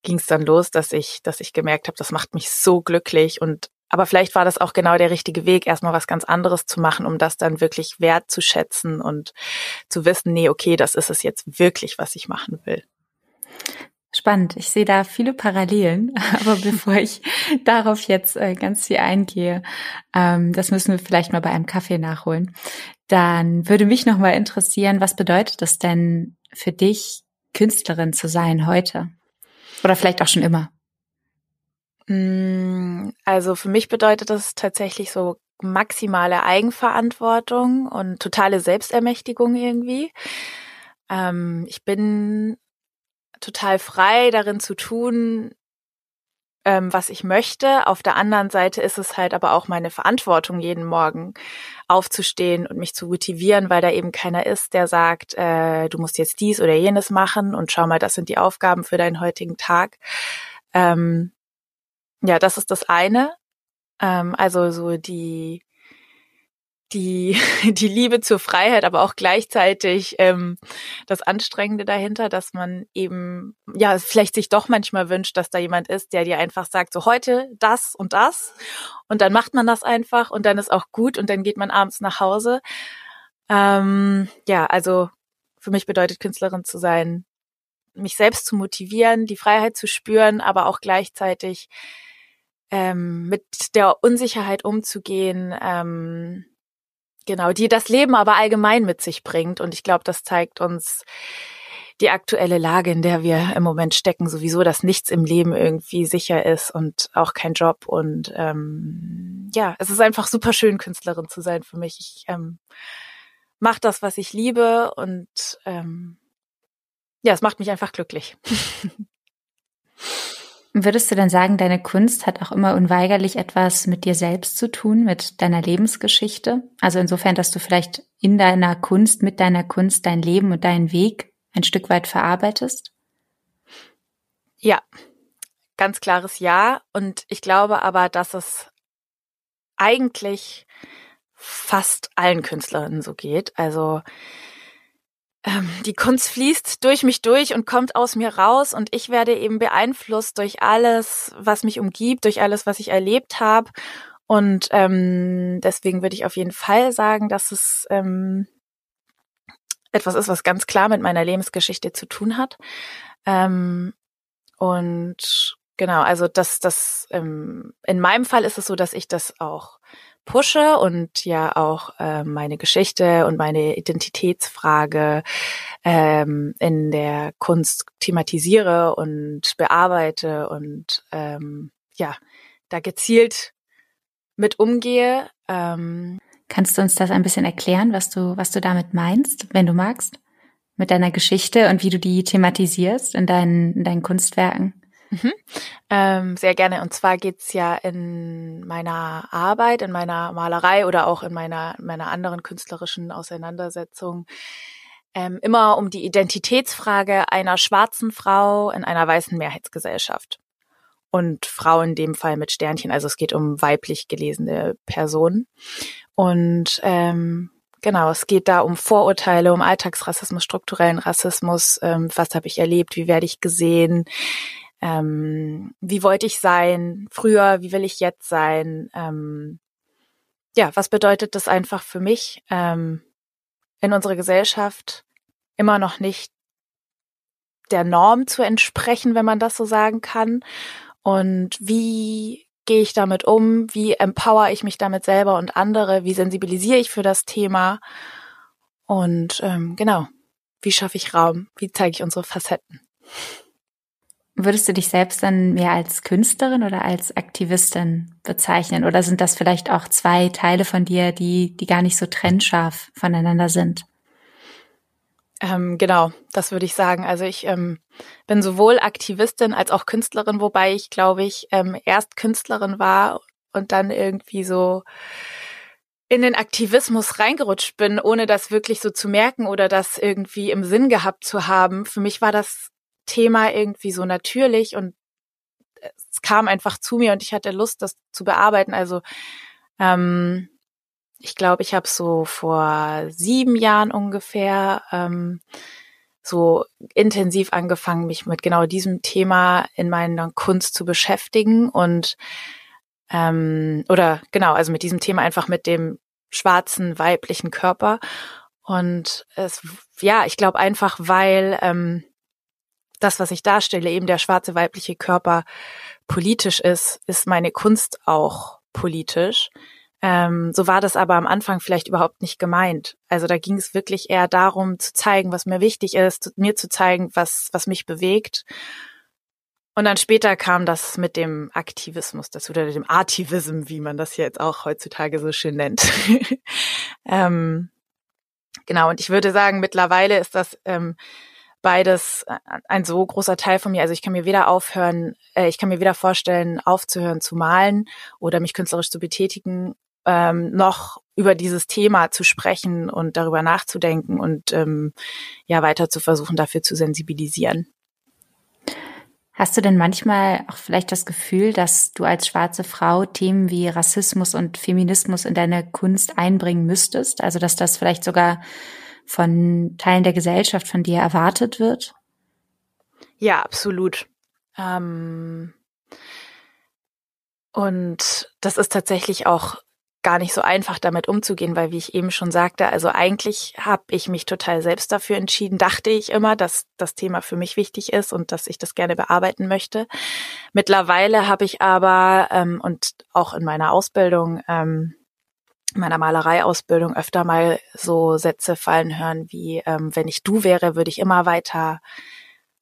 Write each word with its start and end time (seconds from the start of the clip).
ging 0.02 0.19
es 0.19 0.26
dann 0.26 0.43
los, 0.43 0.70
dass 0.70 0.93
ich, 0.93 1.23
dass 1.23 1.41
ich 1.41 1.52
gemerkt 1.52 1.87
habe, 1.87 1.97
das 1.97 2.11
macht 2.11 2.35
mich 2.35 2.50
so 2.50 2.80
glücklich 2.80 3.40
und 3.40 3.71
aber 3.92 4.07
vielleicht 4.07 4.37
war 4.37 4.45
das 4.45 4.57
auch 4.59 4.73
genau 4.73 4.97
der 4.99 5.11
richtige 5.11 5.47
Weg, 5.47 5.66
erstmal 5.66 5.92
was 5.92 6.07
ganz 6.07 6.23
anderes 6.23 6.64
zu 6.64 6.80
machen, 6.80 7.07
um 7.07 7.19
das 7.19 7.37
dann 7.37 7.61
wirklich 7.61 7.99
wertzuschätzen 7.99 9.00
und 9.00 9.35
zu 9.88 10.04
wissen, 10.04 10.33
nee, 10.33 10.49
okay, 10.49 10.76
das 10.76 10.95
ist 10.95 11.11
es 11.11 11.25
jetzt 11.25 11.59
wirklich, 11.59 11.99
was 11.99 12.14
ich 12.14 12.28
machen 12.28 12.61
will. 12.64 12.85
Spannend. 14.21 14.55
Ich 14.59 14.69
sehe 14.69 14.85
da 14.85 15.03
viele 15.03 15.33
Parallelen. 15.33 16.12
Aber 16.41 16.57
bevor 16.57 16.93
ich 16.97 17.23
darauf 17.65 18.03
jetzt 18.03 18.37
äh, 18.37 18.53
ganz 18.53 18.87
viel 18.87 18.99
eingehe, 18.99 19.62
ähm, 20.15 20.53
das 20.53 20.71
müssen 20.71 20.93
wir 20.93 20.99
vielleicht 20.99 21.33
mal 21.33 21.41
bei 21.41 21.49
einem 21.49 21.65
Kaffee 21.65 21.97
nachholen. 21.97 22.55
Dann 23.09 23.67
würde 23.67 23.87
mich 23.87 24.05
noch 24.05 24.19
mal 24.19 24.33
interessieren, 24.33 25.00
was 25.00 25.17
bedeutet 25.17 25.62
das 25.62 25.79
denn 25.79 26.37
für 26.53 26.71
dich, 26.71 27.23
Künstlerin 27.55 28.12
zu 28.12 28.29
sein 28.29 28.67
heute? 28.67 29.09
Oder 29.83 29.97
vielleicht 29.97 30.21
auch 30.21 30.29
schon 30.29 30.43
immer? 30.43 30.69
Mm, 32.07 33.12
also 33.25 33.55
für 33.55 33.71
mich 33.71 33.89
bedeutet 33.89 34.29
das 34.29 34.55
tatsächlich 34.55 35.12
so 35.12 35.39
maximale 35.62 36.43
Eigenverantwortung 36.43 37.87
und 37.87 38.21
totale 38.21 38.61
Selbstermächtigung 38.61 39.55
irgendwie. 39.55 40.12
Ähm, 41.09 41.65
ich 41.67 41.87
bin 41.87 42.59
total 43.40 43.78
frei 43.78 44.30
darin 44.30 44.61
zu 44.61 44.75
tun, 44.75 45.52
ähm, 46.64 46.92
was 46.92 47.09
ich 47.09 47.25
möchte. 47.25 47.87
Auf 47.87 48.02
der 48.02 48.16
anderen 48.16 48.50
Seite 48.50 48.82
ist 48.82 48.99
es 48.99 49.16
halt 49.16 49.35
aber 49.35 49.52
auch 49.52 49.68
meine 49.68 49.90
Verantwortung, 49.90 50.61
jeden 50.61 50.85
Morgen 50.85 51.35
aufzustehen 51.88 52.66
und 52.66 52.76
mich 52.78 52.94
zu 52.94 53.06
motivieren, 53.06 53.70
weil 53.70 53.80
da 53.80 53.90
eben 53.90 54.12
keiner 54.12 54.47
ist, 54.47 54.75
der 54.75 54.87
sagt, 54.87 55.35
äh, 55.35 55.88
du 55.88 55.99
musst 55.99 56.18
jetzt 56.18 56.40
dies 56.40 56.61
oder 56.61 56.75
jenes 56.75 57.11
machen 57.11 57.54
und 57.54 57.73
schau 57.73 57.87
mal, 57.87 57.99
das 57.99 58.14
sind 58.14 58.28
die 58.28 58.38
Aufgaben 58.38 58.85
für 58.85 58.99
deinen 58.99 59.20
heutigen 59.20 59.56
Tag. 59.56 59.99
Ähm, 60.75 61.32
ja, 62.23 62.38
das 62.38 62.59
ist 62.59 62.70
das 62.70 62.88
eine. 62.88 63.35
Ähm, 64.00 64.35
also 64.37 64.70
so 64.70 64.97
die 64.99 65.62
die, 66.92 67.37
die 67.64 67.88
Liebe 67.88 68.20
zur 68.20 68.38
Freiheit, 68.38 68.85
aber 68.85 69.02
auch 69.02 69.16
gleichzeitig 69.16 70.16
ähm, 70.18 70.59
das 71.06 71.23
Anstrengende 71.23 71.85
dahinter, 71.85 72.28
dass 72.28 72.52
man 72.52 72.87
eben, 72.94 73.56
ja, 73.75 73.99
vielleicht 73.99 74.35
sich 74.35 74.49
doch 74.49 74.68
manchmal 74.68 75.09
wünscht, 75.09 75.37
dass 75.37 75.50
da 75.50 75.59
jemand 75.59 75.88
ist, 75.88 76.12
der 76.12 76.25
dir 76.25 76.38
einfach 76.38 76.66
sagt, 76.66 76.92
so 76.92 77.04
heute 77.04 77.49
das 77.59 77.94
und 77.94 78.12
das. 78.12 78.54
Und 79.09 79.20
dann 79.20 79.32
macht 79.32 79.54
man 79.54 79.66
das 79.66 79.82
einfach 79.82 80.30
und 80.30 80.47
dann 80.47 80.59
ist 80.59 80.70
auch 80.70 80.87
gut 80.92 81.18
und 81.18 81.30
dann 81.30 81.42
geht 81.42 81.56
man 81.56 81.70
abends 81.70 82.00
nach 82.00 82.20
Hause. 82.20 82.61
Ähm, 83.49 84.28
ja, 84.49 84.66
also 84.66 85.11
für 85.59 85.70
mich 85.70 85.87
bedeutet 85.87 86.20
Künstlerin 86.20 86.64
zu 86.64 86.78
sein, 86.78 87.25
mich 87.94 88.16
selbst 88.16 88.47
zu 88.47 88.56
motivieren, 88.56 89.26
die 89.26 89.37
Freiheit 89.37 89.76
zu 89.76 89.87
spüren, 89.87 90.40
aber 90.40 90.66
auch 90.66 90.80
gleichzeitig 90.80 91.68
ähm, 92.70 93.28
mit 93.28 93.75
der 93.75 94.02
Unsicherheit 94.02 94.64
umzugehen, 94.64 95.54
ähm, 95.61 96.44
Genau, 97.30 97.52
die 97.52 97.68
das 97.68 97.88
Leben 97.88 98.16
aber 98.16 98.34
allgemein 98.34 98.84
mit 98.84 99.00
sich 99.00 99.22
bringt. 99.22 99.60
Und 99.60 99.72
ich 99.72 99.84
glaube, 99.84 100.02
das 100.02 100.25
zeigt 100.25 100.60
uns 100.60 101.04
die 102.00 102.10
aktuelle 102.10 102.58
Lage, 102.58 102.90
in 102.90 103.02
der 103.02 103.22
wir 103.22 103.52
im 103.54 103.62
Moment 103.62 103.94
stecken, 103.94 104.28
sowieso, 104.28 104.64
dass 104.64 104.82
nichts 104.82 105.10
im 105.10 105.25
Leben 105.25 105.52
irgendwie 105.52 106.06
sicher 106.06 106.44
ist 106.44 106.72
und 106.72 107.08
auch 107.12 107.32
kein 107.32 107.52
Job. 107.52 107.87
Und 107.87 108.32
ähm, 108.34 109.49
ja, 109.54 109.76
es 109.78 109.90
ist 109.90 110.00
einfach 110.00 110.26
super 110.26 110.52
schön, 110.52 110.76
Künstlerin 110.76 111.28
zu 111.28 111.40
sein 111.40 111.62
für 111.62 111.78
mich. 111.78 111.99
Ich 112.00 112.25
ähm, 112.26 112.58
mache 113.60 113.78
das, 113.80 114.02
was 114.02 114.18
ich 114.18 114.32
liebe 114.32 114.92
und 114.96 115.28
ähm, 115.66 116.16
ja, 117.22 117.32
es 117.32 117.42
macht 117.42 117.60
mich 117.60 117.70
einfach 117.70 117.92
glücklich. 117.92 118.37
Würdest 120.73 121.11
du 121.11 121.17
denn 121.17 121.31
sagen, 121.31 121.57
deine 121.57 121.83
Kunst 121.83 122.27
hat 122.27 122.43
auch 122.43 122.53
immer 122.53 122.77
unweigerlich 122.77 123.37
etwas 123.37 123.89
mit 123.89 124.05
dir 124.05 124.15
selbst 124.15 124.57
zu 124.57 124.71
tun, 124.71 125.05
mit 125.05 125.43
deiner 125.43 125.61
Lebensgeschichte? 125.61 126.62
Also 126.81 127.00
insofern, 127.00 127.35
dass 127.35 127.50
du 127.50 127.59
vielleicht 127.59 128.03
in 128.21 128.39
deiner 128.39 128.77
Kunst, 128.77 129.23
mit 129.23 129.41
deiner 129.41 129.65
Kunst 129.65 130.07
dein 130.07 130.23
Leben 130.23 130.53
und 130.53 130.62
deinen 130.62 130.93
Weg 130.93 131.33
ein 131.53 131.65
Stück 131.65 131.91
weit 131.91 132.07
verarbeitest? 132.07 132.93
Ja, 134.59 134.81
ganz 135.77 136.00
klares 136.00 136.39
Ja. 136.39 136.83
Und 136.93 137.25
ich 137.29 137.41
glaube 137.41 137.83
aber, 137.83 138.09
dass 138.09 138.35
es 138.35 138.69
eigentlich 139.77 140.67
fast 141.35 142.11
allen 142.15 142.43
Künstlerinnen 142.43 143.03
so 143.03 143.15
geht. 143.15 143.59
Also 143.59 144.03
ähm, 145.44 145.70
die 145.87 145.94
Kunst 145.94 146.28
fließt 146.28 146.85
durch 146.85 147.02
mich 147.02 147.23
durch 147.23 147.54
und 147.54 147.66
kommt 147.66 147.97
aus 147.97 148.14
mir 148.14 148.37
raus 148.37 148.75
und 148.75 148.94
ich 148.94 149.09
werde 149.09 149.35
eben 149.35 149.59
beeinflusst 149.59 150.38
durch 150.38 150.62
alles, 150.62 151.35
was 151.38 151.62
mich 151.62 151.80
umgibt, 151.80 152.25
durch 152.25 152.42
alles, 152.42 152.66
was 152.66 152.78
ich 152.78 152.88
erlebt 152.88 153.40
habe. 153.40 153.70
Und 154.26 154.68
ähm, 154.70 155.61
deswegen 155.62 156.02
würde 156.02 156.14
ich 156.14 156.25
auf 156.25 156.37
jeden 156.37 156.52
Fall 156.52 156.92
sagen, 156.92 157.28
dass 157.28 157.52
es 157.52 157.87
ähm, 157.90 158.47
etwas 159.92 160.14
ist, 160.14 160.28
was 160.28 160.44
ganz 160.44 160.66
klar 160.66 160.88
mit 160.88 161.00
meiner 161.00 161.25
Lebensgeschichte 161.25 161.92
zu 161.92 162.06
tun 162.06 162.37
hat. 162.37 162.56
Ähm, 163.26 163.94
und 164.59 165.56
genau, 165.78 166.02
also 166.02 166.28
das, 166.28 166.61
das 166.61 167.09
ähm, 167.11 167.73
in 167.85 167.99
meinem 167.99 168.25
Fall 168.25 168.44
ist 168.44 168.59
es 168.59 168.66
so, 168.66 168.76
dass 168.76 168.92
ich 168.92 169.09
das 169.09 169.35
auch 169.40 169.79
pushe 170.30 170.78
und 170.78 171.25
ja 171.25 171.56
auch 171.56 171.99
äh, 171.99 172.25
meine 172.25 172.56
Geschichte 172.56 173.26
und 173.26 173.37
meine 173.37 173.76
Identitätsfrage 173.76 175.22
ähm, 175.84 176.54
in 176.58 176.90
der 176.90 177.32
Kunst 177.38 177.87
thematisiere 177.99 178.94
und 178.94 179.54
bearbeite 179.56 180.49
und 180.49 181.04
ähm, 181.10 181.70
ja, 181.96 182.16
da 182.68 182.80
gezielt 182.80 183.52
mit 184.37 184.58
umgehe. 184.58 185.28
Ähm, 185.49 186.18
Kannst 186.49 186.78
du 186.78 186.82
uns 186.82 186.96
das 186.96 187.10
ein 187.10 187.22
bisschen 187.22 187.44
erklären, 187.44 187.92
was 187.92 188.10
du, 188.10 188.37
was 188.37 188.50
du 188.50 188.60
damit 188.60 188.92
meinst, 188.92 189.46
wenn 189.52 189.66
du 189.66 189.72
magst, 189.72 190.18
mit 190.76 190.90
deiner 190.90 191.10
Geschichte 191.10 191.68
und 191.68 191.82
wie 191.84 191.90
du 191.90 191.99
die 191.99 192.25
thematisierst 192.25 193.14
in 193.14 193.26
deinen, 193.26 193.75
in 193.75 193.84
deinen 193.84 194.02
Kunstwerken? 194.02 194.79
Mhm. 195.11 195.33
Ähm, 195.90 196.37
sehr 196.37 196.55
gerne. 196.55 196.83
Und 196.83 196.95
zwar 196.95 197.17
geht's 197.17 197.52
ja 197.52 197.75
in 197.75 198.67
meiner 198.67 199.29
Arbeit, 199.31 199.83
in 199.83 199.90
meiner 199.90 200.33
Malerei 200.33 200.87
oder 200.87 201.07
auch 201.07 201.23
in 201.23 201.33
meiner, 201.33 201.75
meiner 201.79 202.11
anderen 202.11 202.43
künstlerischen 202.43 203.11
Auseinandersetzung 203.11 204.26
ähm, 205.14 205.38
immer 205.43 205.76
um 205.76 205.90
die 205.90 206.05
Identitätsfrage 206.05 207.33
einer 207.33 207.59
schwarzen 207.59 208.12
Frau 208.12 208.71
in 208.71 208.85
einer 208.85 209.07
weißen 209.07 209.37
Mehrheitsgesellschaft. 209.37 210.38
Und 211.11 211.45
Frau 211.47 211.81
in 211.81 211.97
dem 211.97 212.14
Fall 212.14 212.37
mit 212.37 212.52
Sternchen. 212.52 212.93
Also 212.93 213.09
es 213.09 213.17
geht 213.17 213.33
um 213.33 213.61
weiblich 213.61 214.07
gelesene 214.07 214.76
Personen. 214.87 215.49
Und 216.14 216.81
ähm, 216.85 217.50
Genau, 217.83 218.11
es 218.11 218.26
geht 218.26 218.47
da 218.47 218.61
um 218.61 218.76
Vorurteile, 218.76 219.55
um 219.55 219.62
Alltagsrassismus, 219.62 220.45
strukturellen 220.45 220.99
Rassismus. 220.99 221.79
Ähm, 221.83 222.11
was 222.14 222.35
habe 222.35 222.47
ich 222.47 222.59
erlebt? 222.59 222.97
Wie 222.97 223.09
werde 223.09 223.25
ich 223.25 223.40
gesehen? 223.40 224.05
Ähm, 224.80 225.75
wie 225.80 226.02
wollte 226.02 226.26
ich 226.26 226.40
sein 226.40 227.06
früher, 227.10 227.60
wie 227.60 227.72
will 227.72 227.84
ich 227.84 228.00
jetzt 228.00 228.28
sein, 228.28 228.88
ähm, 228.94 229.60
ja, 230.56 230.70
was 230.75 230.88
bedeutet 230.88 231.34
das 231.34 231.49
einfach 231.49 231.82
für 231.82 232.00
mich 232.00 232.42
ähm, 232.50 233.02
in 233.80 233.92
unserer 233.92 234.16
Gesellschaft 234.16 235.04
immer 235.56 235.78
noch 235.78 236.00
nicht 236.00 236.32
der 237.70 237.84
Norm 237.84 238.26
zu 238.26 238.42
entsprechen, 238.42 239.14
wenn 239.14 239.25
man 239.25 239.38
das 239.38 239.56
so 239.56 239.64
sagen 239.64 240.00
kann? 240.00 240.42
Und 241.02 241.56
wie 241.60 242.46
gehe 242.66 242.82
ich 242.82 242.92
damit 242.92 243.25
um, 243.25 243.72
wie 243.75 243.94
empower 243.94 244.50
ich 244.50 244.64
mich 244.64 244.78
damit 244.78 245.04
selber 245.04 245.37
und 245.38 245.56
andere, 245.56 246.04
wie 246.04 246.14
sensibilisiere 246.14 246.78
ich 246.78 246.90
für 246.90 247.02
das 247.02 247.25
Thema? 247.25 247.80
Und 248.87 249.40
ähm, 249.42 249.76
genau, 249.76 250.08
wie 250.62 250.72
schaffe 250.72 250.96
ich 250.96 251.14
Raum, 251.14 251.49
wie 251.56 251.70
zeige 251.70 251.94
ich 251.94 252.02
unsere 252.02 252.25
Facetten. 252.25 252.80
Würdest 254.44 254.68
du 254.68 254.73
dich 254.73 254.88
selbst 254.88 255.23
dann 255.23 255.54
mehr 255.54 255.73
als 255.73 256.02
Künstlerin 256.02 256.62
oder 256.62 256.82
als 256.85 257.16
Aktivistin 257.16 258.14
bezeichnen? 258.23 258.85
Oder 258.85 259.02
sind 259.02 259.20
das 259.20 259.37
vielleicht 259.37 259.70
auch 259.70 259.88
zwei 259.88 260.28
Teile 260.28 260.64
von 260.64 260.85
dir, 260.85 261.12
die, 261.12 261.56
die 261.56 261.66
gar 261.66 261.82
nicht 261.82 261.97
so 261.97 262.06
trennscharf 262.06 262.90
voneinander 262.94 263.49
sind? 263.49 263.85
Ähm, 265.40 265.78
genau, 265.78 266.12
das 266.32 266.52
würde 266.52 266.66
ich 266.66 266.75
sagen. 266.75 267.04
Also 267.04 267.25
ich 267.25 267.47
ähm, 267.47 267.78
bin 268.26 268.42
sowohl 268.42 268.78
Aktivistin 268.78 269.54
als 269.54 269.70
auch 269.70 269.87
Künstlerin, 269.87 270.40
wobei 270.40 270.75
ich, 270.75 270.90
glaube 270.90 271.25
ich, 271.25 271.49
ähm, 271.50 271.76
erst 271.85 272.16
Künstlerin 272.16 272.78
war 272.78 273.20
und 273.52 273.73
dann 273.73 273.90
irgendwie 273.90 274.44
so 274.44 274.82
in 276.09 276.23
den 276.23 276.35
Aktivismus 276.35 277.18
reingerutscht 277.18 277.76
bin, 277.76 278.00
ohne 278.00 278.26
das 278.26 278.50
wirklich 278.50 278.80
so 278.80 278.90
zu 278.90 279.09
merken 279.09 279.47
oder 279.47 279.68
das 279.68 279.97
irgendwie 279.97 280.50
im 280.50 280.64
Sinn 280.64 280.88
gehabt 280.88 281.25
zu 281.25 281.47
haben. 281.47 281.87
Für 281.87 282.00
mich 282.00 282.20
war 282.20 282.32
das 282.32 282.70
Thema 283.11 283.52
irgendwie 283.52 283.93
so 283.93 284.05
natürlich 284.05 284.76
und 284.76 284.95
es 286.11 286.23
kam 286.23 286.49
einfach 286.49 286.79
zu 286.79 286.99
mir 286.99 287.12
und 287.12 287.23
ich 287.23 287.33
hatte 287.33 287.50
Lust, 287.50 287.83
das 287.83 287.97
zu 288.12 288.25
bearbeiten. 288.25 288.75
Also 288.75 289.00
ähm, 289.79 290.49
ich 291.19 291.35
glaube, 291.35 291.62
ich 291.62 291.75
habe 291.75 291.88
so 291.88 292.25
vor 292.25 293.05
sieben 293.11 293.57
Jahren 293.57 293.90
ungefähr 293.90 294.83
ähm, 294.93 295.40
so 296.23 296.64
intensiv 296.95 297.52
angefangen, 297.52 298.07
mich 298.07 298.26
mit 298.26 298.43
genau 298.43 298.67
diesem 298.67 299.02
Thema 299.02 299.67
in 299.75 299.90
meiner 299.90 300.31
Kunst 300.33 300.75
zu 300.75 300.85
beschäftigen 300.85 301.69
und 301.69 302.17
ähm, 303.11 303.85
oder 303.88 304.23
genau, 304.31 304.52
also 304.52 304.71
mit 304.71 304.83
diesem 304.83 305.00
Thema 305.00 305.23
einfach 305.23 305.49
mit 305.49 305.67
dem 305.67 305.99
schwarzen 306.31 306.99
weiblichen 306.99 307.50
Körper. 307.50 307.99
Und 308.62 309.26
es, 309.35 309.62
ja, 310.00 310.25
ich 310.26 310.37
glaube 310.37 310.59
einfach, 310.59 310.97
weil 311.00 311.59
ähm, 311.61 312.05
das, 313.00 313.19
was 313.19 313.30
ich 313.30 313.42
darstelle, 313.42 313.90
eben 313.90 314.07
der 314.07 314.19
schwarze 314.19 314.54
weibliche 314.54 314.95
Körper 314.95 315.45
politisch 316.07 316.61
ist, 316.61 317.00
ist 317.07 317.26
meine 317.26 317.50
Kunst 317.50 317.99
auch 318.04 318.59
politisch. 318.73 319.50
Ähm, 320.02 320.52
so 320.54 320.66
war 320.66 320.80
das 320.80 320.97
aber 320.97 321.14
am 321.14 321.26
Anfang 321.26 321.61
vielleicht 321.61 321.88
überhaupt 321.88 322.23
nicht 322.23 322.38
gemeint. 322.38 322.97
Also 323.09 323.26
da 323.26 323.38
ging 323.38 323.57
es 323.57 323.75
wirklich 323.75 324.09
eher 324.09 324.28
darum 324.28 324.78
zu 324.78 324.92
zeigen, 324.95 325.30
was 325.30 325.45
mir 325.45 325.61
wichtig 325.61 325.95
ist, 325.95 326.33
mir 326.37 326.57
zu 326.57 326.69
zeigen, 326.69 327.11
was, 327.14 327.50
was 327.52 327.66
mich 327.66 327.85
bewegt. 327.85 328.45
Und 329.75 329.85
dann 329.85 329.97
später 329.97 330.37
kam 330.37 330.66
das 330.66 330.99
mit 330.99 331.16
dem 331.16 331.50
Aktivismus 331.52 332.30
dazu, 332.30 332.50
oder 332.50 332.71
dem 332.71 332.88
Artivism, 332.88 333.62
wie 333.66 333.80
man 333.80 333.97
das 333.97 334.16
jetzt 334.16 334.40
auch 334.40 334.64
heutzutage 334.64 335.19
so 335.19 335.33
schön 335.33 335.57
nennt. 335.57 335.83
ähm, 337.07 337.71
genau, 338.66 338.88
und 338.88 339.00
ich 339.00 339.11
würde 339.11 339.33
sagen, 339.33 339.61
mittlerweile 339.61 340.19
ist 340.19 340.35
das 340.35 340.59
ähm, 340.64 340.97
beides 341.62 342.25
äh, 342.26 342.38
ein 342.69 342.85
so 342.85 343.05
großer 343.05 343.37
Teil 343.37 343.59
von 343.59 343.73
mir. 343.73 343.83
Also 343.83 343.93
ich 343.93 344.02
kann 344.02 344.12
mir 344.12 344.25
weder 344.25 344.49
aufhören, 344.49 345.14
äh, 345.35 345.49
ich 345.49 345.59
kann 345.59 345.69
mir 345.69 345.81
weder 345.81 345.95
vorstellen, 345.95 346.61
aufzuhören 346.61 347.21
zu 347.21 347.37
malen 347.37 347.87
oder 348.19 348.40
mich 348.40 348.52
künstlerisch 348.52 348.90
zu 348.90 348.99
betätigen, 348.99 349.75
ähm, 350.07 350.50
noch 350.52 351.02
über 351.17 351.35
dieses 351.35 351.67
Thema 351.67 352.11
zu 352.11 352.25
sprechen 352.25 352.88
und 352.88 353.17
darüber 353.17 353.43
nachzudenken 353.43 354.19
und 354.19 354.52
ähm, 354.52 354.95
ja 355.47 355.62
weiter 355.62 355.88
zu 355.90 356.00
versuchen, 356.00 356.37
dafür 356.37 356.62
zu 356.62 356.75
sensibilisieren. 356.75 357.67
Hast 359.33 359.57
du 359.57 359.62
denn 359.62 359.79
manchmal 359.79 360.45
auch 360.49 360.57
vielleicht 360.57 360.93
das 360.93 361.07
Gefühl, 361.07 361.55
dass 361.55 361.93
du 361.93 362.05
als 362.05 362.26
schwarze 362.26 362.62
Frau 362.62 363.07
Themen 363.07 363.49
wie 363.49 363.69
Rassismus 363.69 364.35
und 364.35 364.59
Feminismus 364.59 365.25
in 365.25 365.33
deine 365.33 365.67
Kunst 365.71 366.19
einbringen 366.19 366.67
müsstest? 366.67 367.23
Also 367.23 367.38
dass 367.38 367.57
das 367.57 367.79
vielleicht 367.79 368.05
sogar 368.05 368.43
von 369.11 369.75
Teilen 369.76 370.05
der 370.05 370.12
Gesellschaft 370.12 370.69
von 370.69 370.85
dir 370.85 371.00
erwartet 371.00 371.59
wird? 371.59 371.95
Ja, 373.19 373.43
absolut. 373.43 374.07
Ähm 374.57 375.52
und 377.52 378.31
das 378.40 378.57
ist 378.57 378.71
tatsächlich 378.71 379.26
auch 379.26 379.57
gar 380.02 380.21
nicht 380.21 380.33
so 380.33 380.43
einfach 380.43 380.79
damit 380.79 381.09
umzugehen, 381.09 381.57
weil 381.57 381.73
wie 381.73 381.76
ich 381.79 381.93
eben 381.93 382.12
schon 382.12 382.31
sagte, 382.31 382.69
also 382.69 382.88
eigentlich 382.88 383.55
habe 383.59 383.83
ich 383.90 384.09
mich 384.09 384.26
total 384.26 384.62
selbst 384.62 384.93
dafür 384.93 385.17
entschieden, 385.17 385.59
dachte 385.59 385.90
ich 385.90 386.12
immer, 386.12 386.37
dass 386.37 386.67
das 386.76 386.95
Thema 386.95 387.21
für 387.21 387.37
mich 387.37 387.57
wichtig 387.57 387.93
ist 387.93 388.12
und 388.12 388.31
dass 388.31 388.47
ich 388.47 388.59
das 388.59 388.76
gerne 388.76 388.95
bearbeiten 388.95 389.49
möchte. 389.49 389.88
Mittlerweile 390.52 391.26
habe 391.26 391.45
ich 391.45 391.61
aber 391.61 392.29
ähm, 392.31 392.61
und 392.62 392.93
auch 393.12 393.35
in 393.35 393.43
meiner 393.43 393.73
Ausbildung 393.73 394.40
ähm, 394.47 394.95
meiner 395.77 395.99
Malereiausbildung 395.99 396.95
öfter 396.95 397.25
mal 397.25 397.61
so 397.75 398.17
Sätze 398.17 398.57
fallen 398.57 398.99
hören 398.99 399.27
wie, 399.31 399.62
ähm, 399.67 399.95
wenn 399.95 400.09
ich 400.09 400.23
du 400.23 400.45
wäre, 400.45 400.77
würde 400.77 400.91
ich 400.91 400.99
immer 400.99 401.27
weiter 401.27 401.81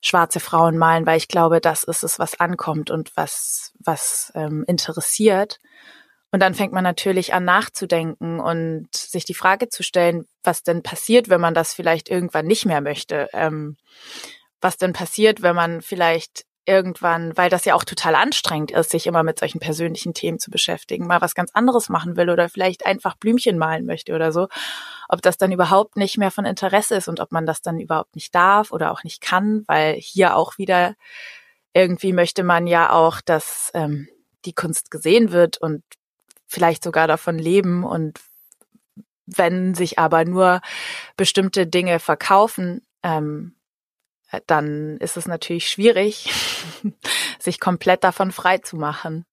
schwarze 0.01 0.41
Frauen 0.41 0.79
malen, 0.79 1.07
weil 1.07 1.19
ich 1.19 1.29
glaube, 1.29 1.61
das 1.61 1.85
ist 1.85 2.05
es, 2.05 2.19
was 2.19 2.39
ankommt 2.39 2.91
und 2.91 3.17
was, 3.17 3.73
was 3.81 4.33
ähm, 4.35 4.65
interessiert. 4.67 5.59
Und 6.31 6.41
dann 6.41 6.55
fängt 6.55 6.73
man 6.73 6.85
natürlich 6.85 7.33
an 7.33 7.45
nachzudenken 7.45 8.39
und 8.39 8.95
sich 8.95 9.25
die 9.25 9.35
Frage 9.35 9.71
zu 9.71 9.83
stellen, 9.83 10.27
was 10.45 10.63
denn 10.63 10.83
passiert, 10.83 11.29
wenn 11.29 11.41
man 11.41 11.55
das 11.55 11.73
vielleicht 11.73 12.11
irgendwann 12.11 12.47
nicht 12.47 12.67
mehr 12.67 12.81
möchte. 12.81 13.29
Ähm, 13.33 13.77
was 14.61 14.77
denn 14.77 14.93
passiert, 14.93 15.43
wenn 15.43 15.57
man 15.57 15.83
vielleicht 15.83 16.45
irgendwann, 16.69 17.37
weil 17.37 17.51
das 17.51 17.65
ja 17.65 17.75
auch 17.75 17.85
total 17.85 18.15
anstrengend 18.15 18.71
ist, 18.71 18.91
sich 18.91 19.07
immer 19.07 19.23
mit 19.23 19.39
solchen 19.39 19.59
persönlichen 19.59 20.15
Themen 20.15 20.39
zu 20.39 20.51
beschäftigen, 20.51 21.07
mal 21.07 21.21
was 21.21 21.35
ganz 21.35 21.51
anderes 21.55 21.89
machen 21.89 22.17
will 22.17 22.31
oder 22.31 22.49
vielleicht 22.49 22.87
einfach 22.87 23.17
Blümchen 23.17 23.59
malen 23.59 23.87
möchte 23.87 24.15
oder 24.15 24.31
so, 24.33 24.49
ob 25.09 25.23
das 25.23 25.39
dann 25.39 25.51
überhaupt 25.51 25.97
nicht 25.97 26.19
mehr 26.19 26.31
von 26.31 26.45
Interesse 26.45 26.97
ist 26.97 27.09
und 27.09 27.21
ob 27.21 27.33
man 27.33 27.47
das 27.47 27.63
dann 27.63 27.81
überhaupt 27.81 28.15
nicht 28.15 28.35
darf 28.35 28.71
oder 28.71 28.93
auch 28.93 29.03
nicht 29.03 29.21
kann, 29.21 29.65
weil 29.67 29.95
hier 29.95 30.37
auch 30.37 30.59
wieder 30.59 30.95
irgendwie 31.73 32.13
möchte 32.13 32.45
man 32.45 32.67
ja 32.67 32.93
auch, 32.93 33.21
dass 33.21 33.71
ähm, 33.75 34.09
die 34.45 34.53
Kunst 34.53 34.91
gesehen 34.91 35.33
wird 35.33 35.59
und 35.59 35.83
vielleicht 36.47 36.85
sogar 36.85 37.07
davon 37.07 37.39
leben 37.39 37.85
und 37.85 38.21
wenn 39.27 39.75
sich 39.75 39.99
aber 39.99 40.25
nur 40.25 40.61
bestimmte 41.17 41.67
Dinge 41.67 41.99
verkaufen, 41.99 42.87
ähm, 43.03 43.55
dann 44.47 44.99
ist 44.99 45.17
es 45.17 45.27
natürlich 45.27 45.69
schwierig, 45.69 46.33
sich 47.39 47.61
komplett 47.61 48.05
davon 48.05 48.33
frei 48.33 48.59
zu 48.59 48.77
machen. 48.77 49.25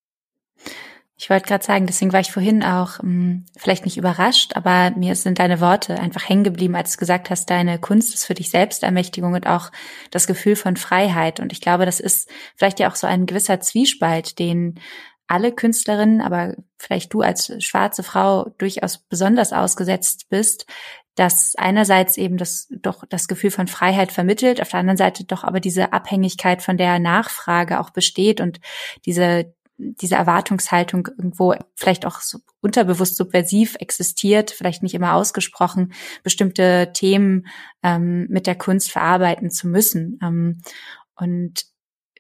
Ich 1.18 1.30
wollte 1.30 1.48
gerade 1.48 1.64
sagen, 1.64 1.88
deswegen 1.88 2.12
war 2.12 2.20
ich 2.20 2.32
vorhin 2.32 2.62
auch 2.62 2.98
mh, 2.98 3.04
hm, 3.04 3.46
vielleicht 3.58 3.86
nicht 3.86 3.98
überrascht, 3.98 4.56
aber 4.56 4.92
mir 4.98 5.16
sind 5.16 5.40
deine 5.40 5.62
Worte 5.62 5.98
einfach 5.98 6.28
hängen 6.28 6.44
geblieben, 6.44 6.76
als 6.76 6.94
du 6.94 6.98
gesagt 6.98 7.30
hast, 7.30 7.50
deine 7.50 7.80
Kunst 7.80 8.14
ist 8.14 8.26
für 8.26 8.34
dich 8.34 8.50
Selbstermächtigung 8.50 9.34
und 9.34 9.48
auch 9.48 9.72
das 10.12 10.28
Gefühl 10.28 10.58
von 10.58 10.76
Freiheit. 10.76 11.40
Und 11.40 11.54
ich 11.54 11.62
glaube, 11.62 11.86
das 11.86 12.02
ist 12.02 12.30
vielleicht 12.56 12.80
ja 12.80 12.92
auch 12.92 12.96
so 12.96 13.08
ein 13.08 13.26
gewisser 13.26 13.62
Zwiespalt, 13.62 14.40
den 14.40 14.80
alle 15.28 15.54
Künstlerinnen, 15.54 16.22
aber 16.22 16.56
vielleicht 16.78 17.14
du 17.14 17.22
als 17.22 17.52
schwarze 17.64 18.04
Frau 18.04 18.50
durchaus 18.58 18.98
besonders 18.98 19.54
ausgesetzt 19.54 20.28
bist, 20.30 20.68
dass 21.16 21.56
einerseits 21.56 22.18
eben 22.18 22.38
das 22.38 22.68
doch 22.70 23.04
das 23.10 23.28
Gefühl 23.28 23.52
von 23.52 23.68
Freiheit 23.68 24.12
vermittelt, 24.12 24.62
auf 24.62 24.70
der 24.70 24.82
anderen 24.82 24.98
Seite 24.98 25.24
doch 25.24 25.44
aber 25.44 25.60
diese 25.60 25.94
Abhängigkeit 25.94 26.62
von 26.62 26.78
der 26.78 27.00
Nachfrage 27.00 27.80
auch 27.80 27.90
besteht 27.90 28.42
und 28.42 28.60
diese 29.06 29.54
diese 29.78 30.16
Erwartungshaltung 30.16 31.08
irgendwo 31.18 31.54
vielleicht 31.76 32.06
auch 32.06 32.22
so 32.22 32.40
unterbewusst 32.62 33.18
subversiv 33.18 33.76
existiert, 33.80 34.52
vielleicht 34.52 34.84
nicht 34.84 34.96
immer 34.96 35.14
ausgesprochen, 35.14 35.94
bestimmte 36.24 36.92
Themen 36.94 37.48
ähm, 37.84 38.28
mit 38.30 38.48
der 38.48 38.56
Kunst 38.56 38.92
verarbeiten 38.92 39.52
zu 39.52 39.68
müssen. 39.68 40.20
Ähm, 40.24 40.62
und 41.16 41.66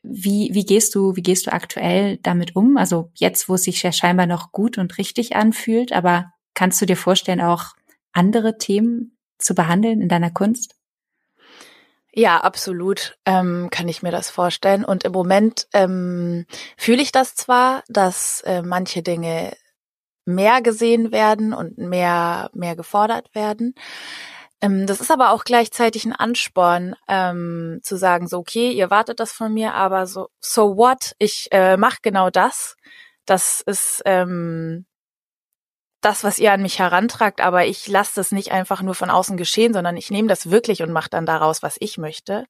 wie, 0.03 0.49
wie 0.53 0.65
gehst 0.65 0.93
du, 0.95 1.15
wie 1.15 1.23
gehst 1.23 1.47
du 1.47 1.53
aktuell 1.53 2.17
damit 2.17 2.55
um? 2.55 2.77
Also 2.77 3.11
jetzt, 3.15 3.49
wo 3.49 3.55
es 3.55 3.63
sich 3.63 3.81
ja 3.81 3.91
scheinbar 3.91 4.27
noch 4.27 4.51
gut 4.51 4.77
und 4.77 4.97
richtig 4.97 5.35
anfühlt, 5.35 5.93
aber 5.93 6.31
kannst 6.53 6.81
du 6.81 6.85
dir 6.85 6.97
vorstellen, 6.97 7.41
auch 7.41 7.73
andere 8.15 8.57
Themen 8.57 9.17
zu 9.37 9.53
behandeln 9.53 10.01
in 10.01 10.09
deiner 10.09 10.31
Kunst? 10.31 10.75
Ja, 12.17 12.39
absolut 12.39 13.17
ähm, 13.25 13.67
kann 13.71 13.89
ich 13.89 14.01
mir 14.01 14.11
das 14.11 14.29
vorstellen. 14.29 14.85
Und 14.85 15.03
im 15.03 15.11
Moment 15.11 15.67
ähm, 15.73 16.45
fühle 16.77 17.01
ich 17.01 17.11
das 17.11 17.35
zwar, 17.35 17.83
dass 17.89 18.41
äh, 18.41 18.61
manche 18.61 19.03
Dinge 19.03 19.51
mehr 20.23 20.61
gesehen 20.61 21.11
werden 21.11 21.53
und 21.53 21.77
mehr 21.77 22.49
mehr 22.53 22.75
gefordert 22.75 23.35
werden. 23.35 23.75
Ähm, 24.61 24.87
das 24.87 25.01
ist 25.01 25.11
aber 25.11 25.31
auch 25.31 25.43
gleichzeitig 25.43 26.05
ein 26.05 26.13
Ansporn, 26.13 26.95
ähm, 27.07 27.79
zu 27.83 27.97
sagen, 27.97 28.27
so, 28.27 28.39
okay, 28.39 28.71
ihr 28.71 28.89
wartet 28.89 29.19
das 29.19 29.31
von 29.33 29.53
mir, 29.53 29.73
aber 29.73 30.07
so, 30.07 30.29
so 30.39 30.77
what? 30.77 31.15
Ich 31.19 31.49
äh, 31.51 31.77
mache 31.77 31.99
genau 32.01 32.29
das. 32.29 32.77
Das 33.25 33.61
ist 33.65 34.01
ähm, 34.05 34.85
das, 36.05 36.23
was 36.23 36.37
ihr 36.37 36.53
an 36.53 36.61
mich 36.61 36.77
herantragt, 36.77 37.41
aber 37.41 37.65
ich 37.65 37.87
lasse 37.87 38.13
das 38.15 38.31
nicht 38.31 38.51
einfach 38.51 38.83
nur 38.83 38.93
von 38.93 39.09
außen 39.09 39.37
geschehen, 39.37 39.73
sondern 39.73 39.97
ich 39.97 40.11
nehme 40.11 40.27
das 40.27 40.51
wirklich 40.51 40.83
und 40.83 40.91
mache 40.91 41.09
dann 41.09 41.25
daraus, 41.25 41.63
was 41.63 41.77
ich 41.79 41.97
möchte. 41.97 42.45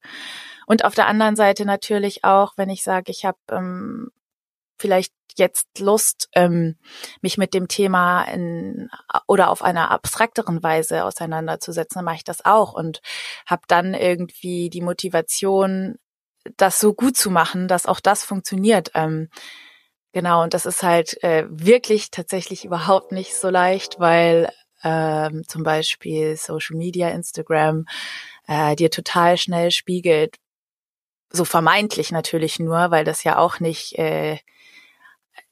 Und 0.66 0.84
auf 0.84 0.94
der 0.94 1.06
anderen 1.06 1.36
Seite 1.36 1.64
natürlich 1.64 2.22
auch, 2.22 2.52
wenn 2.56 2.68
ich 2.68 2.82
sage, 2.82 3.10
ich 3.10 3.24
habe 3.24 3.38
ähm, 3.50 4.10
vielleicht 4.78 5.14
jetzt 5.36 5.78
Lust, 5.78 6.28
ähm, 6.34 6.76
mich 7.22 7.38
mit 7.38 7.54
dem 7.54 7.66
Thema 7.66 8.24
in, 8.24 8.90
oder 9.26 9.48
auf 9.48 9.62
einer 9.62 9.90
abstrakteren 9.90 10.62
Weise 10.62 11.04
auseinanderzusetzen, 11.04 12.00
dann 12.00 12.04
mache 12.04 12.16
ich 12.16 12.24
das 12.24 12.44
auch 12.44 12.74
und 12.74 13.00
habe 13.46 13.62
dann 13.68 13.94
irgendwie 13.94 14.68
die 14.68 14.82
Motivation, 14.82 15.96
das 16.58 16.78
so 16.78 16.92
gut 16.92 17.16
zu 17.16 17.30
machen, 17.30 17.68
dass 17.68 17.86
auch 17.86 18.00
das 18.00 18.22
funktioniert. 18.22 18.90
Ähm, 18.94 19.30
genau, 20.16 20.42
und 20.42 20.54
das 20.54 20.64
ist 20.64 20.82
halt 20.82 21.22
äh, 21.22 21.44
wirklich 21.46 22.10
tatsächlich 22.10 22.64
überhaupt 22.64 23.12
nicht 23.12 23.34
so 23.34 23.50
leicht, 23.50 24.00
weil 24.00 24.50
ähm, 24.82 25.44
zum 25.46 25.62
Beispiel 25.62 26.38
Social 26.38 26.74
Media, 26.74 27.10
Instagram 27.10 27.84
äh, 28.46 28.74
dir 28.76 28.90
total 28.90 29.36
schnell 29.36 29.70
spiegelt, 29.70 30.36
so 31.28 31.44
vermeintlich 31.44 32.12
natürlich 32.12 32.58
nur, 32.58 32.90
weil 32.90 33.04
das 33.04 33.24
ja 33.24 33.36
auch 33.36 33.60
nicht 33.60 33.98
äh, 33.98 34.38